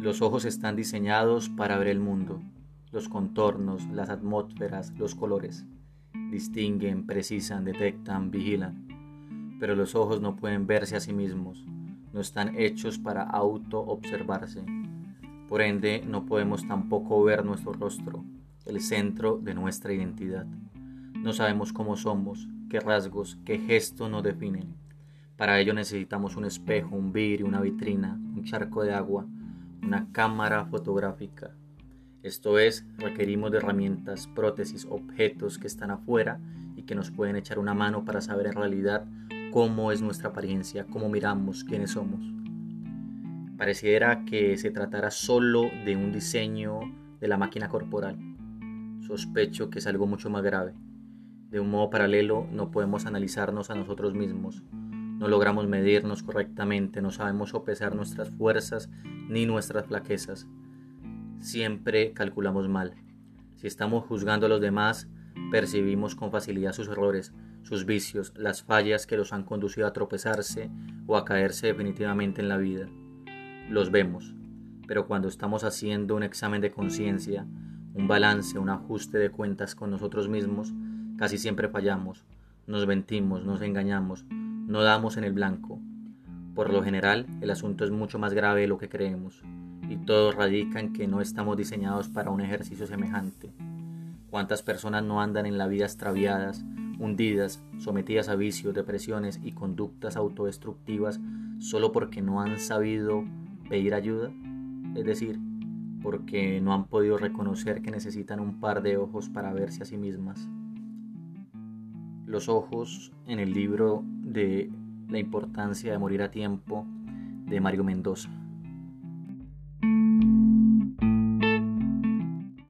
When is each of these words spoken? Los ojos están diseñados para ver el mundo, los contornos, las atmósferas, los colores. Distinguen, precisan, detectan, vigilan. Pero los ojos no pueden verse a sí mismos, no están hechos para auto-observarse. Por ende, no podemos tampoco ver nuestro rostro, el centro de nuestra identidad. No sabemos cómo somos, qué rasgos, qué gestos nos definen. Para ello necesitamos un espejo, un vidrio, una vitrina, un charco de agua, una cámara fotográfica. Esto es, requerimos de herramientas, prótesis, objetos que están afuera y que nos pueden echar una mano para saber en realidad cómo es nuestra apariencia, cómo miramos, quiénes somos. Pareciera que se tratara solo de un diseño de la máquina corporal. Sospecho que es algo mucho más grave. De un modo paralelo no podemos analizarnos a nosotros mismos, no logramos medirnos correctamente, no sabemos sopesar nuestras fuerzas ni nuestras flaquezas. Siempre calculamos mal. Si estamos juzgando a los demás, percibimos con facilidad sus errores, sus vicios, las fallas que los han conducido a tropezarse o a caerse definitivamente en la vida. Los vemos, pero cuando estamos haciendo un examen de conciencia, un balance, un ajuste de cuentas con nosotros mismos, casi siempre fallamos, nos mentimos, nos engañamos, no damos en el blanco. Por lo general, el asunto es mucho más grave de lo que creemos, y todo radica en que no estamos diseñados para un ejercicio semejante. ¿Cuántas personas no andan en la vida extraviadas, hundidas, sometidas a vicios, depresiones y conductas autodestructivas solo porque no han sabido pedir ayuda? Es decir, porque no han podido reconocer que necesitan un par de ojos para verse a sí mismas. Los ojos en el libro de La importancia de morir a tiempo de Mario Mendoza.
Los 0.00 0.22
ojos 0.22 0.44
están 0.44 0.76
diseñados 0.76 1.48
para 1.48 1.76
ver 1.76 1.88
el 1.88 1.98
mundo, 1.98 2.40
los 2.92 3.08
contornos, 3.08 3.84
las 3.88 4.10
atmósferas, 4.10 4.92
los 4.96 5.16
colores. 5.16 5.66
Distinguen, 6.30 7.04
precisan, 7.04 7.64
detectan, 7.64 8.30
vigilan. 8.30 9.56
Pero 9.58 9.74
los 9.74 9.96
ojos 9.96 10.20
no 10.20 10.36
pueden 10.36 10.68
verse 10.68 10.94
a 10.94 11.00
sí 11.00 11.12
mismos, 11.12 11.66
no 12.12 12.20
están 12.20 12.56
hechos 12.56 13.00
para 13.00 13.24
auto-observarse. 13.24 14.64
Por 15.48 15.62
ende, 15.62 16.04
no 16.06 16.26
podemos 16.26 16.64
tampoco 16.68 17.24
ver 17.24 17.44
nuestro 17.44 17.72
rostro, 17.72 18.24
el 18.66 18.80
centro 18.80 19.38
de 19.38 19.54
nuestra 19.54 19.92
identidad. 19.92 20.46
No 21.14 21.32
sabemos 21.32 21.72
cómo 21.72 21.96
somos, 21.96 22.46
qué 22.70 22.78
rasgos, 22.78 23.36
qué 23.44 23.58
gestos 23.58 24.08
nos 24.08 24.22
definen. 24.22 24.76
Para 25.36 25.58
ello 25.58 25.74
necesitamos 25.74 26.36
un 26.36 26.44
espejo, 26.44 26.94
un 26.94 27.12
vidrio, 27.12 27.46
una 27.46 27.60
vitrina, 27.60 28.14
un 28.14 28.44
charco 28.44 28.84
de 28.84 28.94
agua, 28.94 29.26
una 29.82 30.10
cámara 30.12 30.64
fotográfica. 30.66 31.56
Esto 32.22 32.58
es, 32.58 32.84
requerimos 32.98 33.50
de 33.52 33.58
herramientas, 33.58 34.26
prótesis, 34.26 34.86
objetos 34.90 35.58
que 35.58 35.66
están 35.66 35.90
afuera 35.90 36.40
y 36.76 36.82
que 36.82 36.94
nos 36.94 37.10
pueden 37.10 37.36
echar 37.36 37.58
una 37.58 37.74
mano 37.74 38.04
para 38.04 38.20
saber 38.20 38.48
en 38.48 38.54
realidad 38.54 39.06
cómo 39.52 39.92
es 39.92 40.02
nuestra 40.02 40.30
apariencia, 40.30 40.86
cómo 40.90 41.08
miramos, 41.08 41.64
quiénes 41.64 41.92
somos. 41.92 42.20
Pareciera 43.56 44.24
que 44.24 44.56
se 44.56 44.70
tratara 44.70 45.10
solo 45.10 45.70
de 45.84 45.96
un 45.96 46.12
diseño 46.12 46.80
de 47.20 47.28
la 47.28 47.36
máquina 47.38 47.68
corporal. 47.68 48.16
Sospecho 49.00 49.70
que 49.70 49.78
es 49.78 49.86
algo 49.86 50.06
mucho 50.06 50.30
más 50.30 50.42
grave. 50.42 50.74
De 51.50 51.60
un 51.60 51.70
modo 51.70 51.88
paralelo 51.88 52.46
no 52.52 52.70
podemos 52.70 53.06
analizarnos 53.06 53.70
a 53.70 53.74
nosotros 53.74 54.14
mismos, 54.14 54.62
no 55.18 55.26
logramos 55.26 55.66
medirnos 55.66 56.22
correctamente, 56.22 57.02
no 57.02 57.10
sabemos 57.10 57.50
sopesar 57.50 57.94
nuestras 57.96 58.30
fuerzas 58.30 58.88
ni 59.28 59.46
nuestras 59.46 59.86
flaquezas. 59.86 60.46
Siempre 61.40 62.12
calculamos 62.12 62.68
mal. 62.68 62.94
Si 63.56 63.66
estamos 63.66 64.04
juzgando 64.04 64.46
a 64.46 64.48
los 64.48 64.60
demás, 64.60 65.08
percibimos 65.50 66.14
con 66.14 66.30
facilidad 66.30 66.72
sus 66.72 66.88
errores, 66.88 67.32
sus 67.62 67.84
vicios, 67.84 68.32
las 68.36 68.62
fallas 68.62 69.06
que 69.08 69.16
los 69.16 69.32
han 69.32 69.42
conducido 69.42 69.88
a 69.88 69.92
tropezarse 69.92 70.70
o 71.06 71.16
a 71.16 71.24
caerse 71.24 71.66
definitivamente 71.66 72.40
en 72.40 72.48
la 72.48 72.56
vida. 72.56 72.88
Los 73.68 73.90
vemos, 73.90 74.34
pero 74.86 75.08
cuando 75.08 75.26
estamos 75.26 75.64
haciendo 75.64 76.14
un 76.14 76.22
examen 76.22 76.60
de 76.60 76.70
conciencia, 76.70 77.44
un 77.92 78.06
balance, 78.06 78.58
un 78.58 78.70
ajuste 78.70 79.18
de 79.18 79.30
cuentas 79.30 79.74
con 79.74 79.90
nosotros 79.90 80.28
mismos, 80.28 80.72
casi 81.18 81.38
siempre 81.38 81.68
fallamos, 81.68 82.24
nos 82.68 82.86
mentimos, 82.86 83.44
nos 83.44 83.60
engañamos, 83.62 84.24
no 84.68 84.82
damos 84.82 85.16
en 85.16 85.24
el 85.24 85.32
blanco. 85.32 85.80
Por 86.54 86.70
lo 86.70 86.82
general, 86.82 87.26
el 87.40 87.50
asunto 87.50 87.86
es 87.86 87.90
mucho 87.90 88.18
más 88.18 88.34
grave 88.34 88.60
de 88.60 88.66
lo 88.66 88.76
que 88.76 88.90
creemos, 88.90 89.42
y 89.88 89.96
todo 89.96 90.30
radica 90.30 90.78
en 90.78 90.92
que 90.92 91.08
no 91.08 91.22
estamos 91.22 91.56
diseñados 91.56 92.08
para 92.08 92.30
un 92.30 92.42
ejercicio 92.42 92.86
semejante. 92.86 93.50
¿Cuántas 94.28 94.62
personas 94.62 95.02
no 95.02 95.22
andan 95.22 95.46
en 95.46 95.56
la 95.56 95.68
vida 95.68 95.86
extraviadas, 95.86 96.66
hundidas, 96.98 97.64
sometidas 97.78 98.28
a 98.28 98.36
vicios, 98.36 98.74
depresiones 98.74 99.40
y 99.42 99.52
conductas 99.52 100.18
autodestructivas 100.18 101.18
solo 101.60 101.90
porque 101.90 102.20
no 102.20 102.42
han 102.42 102.60
sabido 102.60 103.24
pedir 103.70 103.94
ayuda? 103.94 104.30
Es 104.94 105.06
decir, 105.06 105.40
porque 106.02 106.60
no 106.60 106.74
han 106.74 106.88
podido 106.88 107.16
reconocer 107.16 107.80
que 107.80 107.90
necesitan 107.90 108.38
un 108.38 108.60
par 108.60 108.82
de 108.82 108.98
ojos 108.98 109.30
para 109.30 109.54
verse 109.54 109.82
a 109.82 109.86
sí 109.86 109.96
mismas. 109.96 110.46
Los 112.26 112.50
ojos 112.50 113.14
en 113.26 113.38
el 113.40 113.54
libro 113.54 114.04
de 114.38 114.70
La 115.08 115.18
importancia 115.18 115.90
de 115.90 115.98
morir 115.98 116.22
a 116.22 116.30
tiempo 116.30 116.86
de 117.46 117.60
Mario 117.60 117.82
Mendoza. 117.82 118.30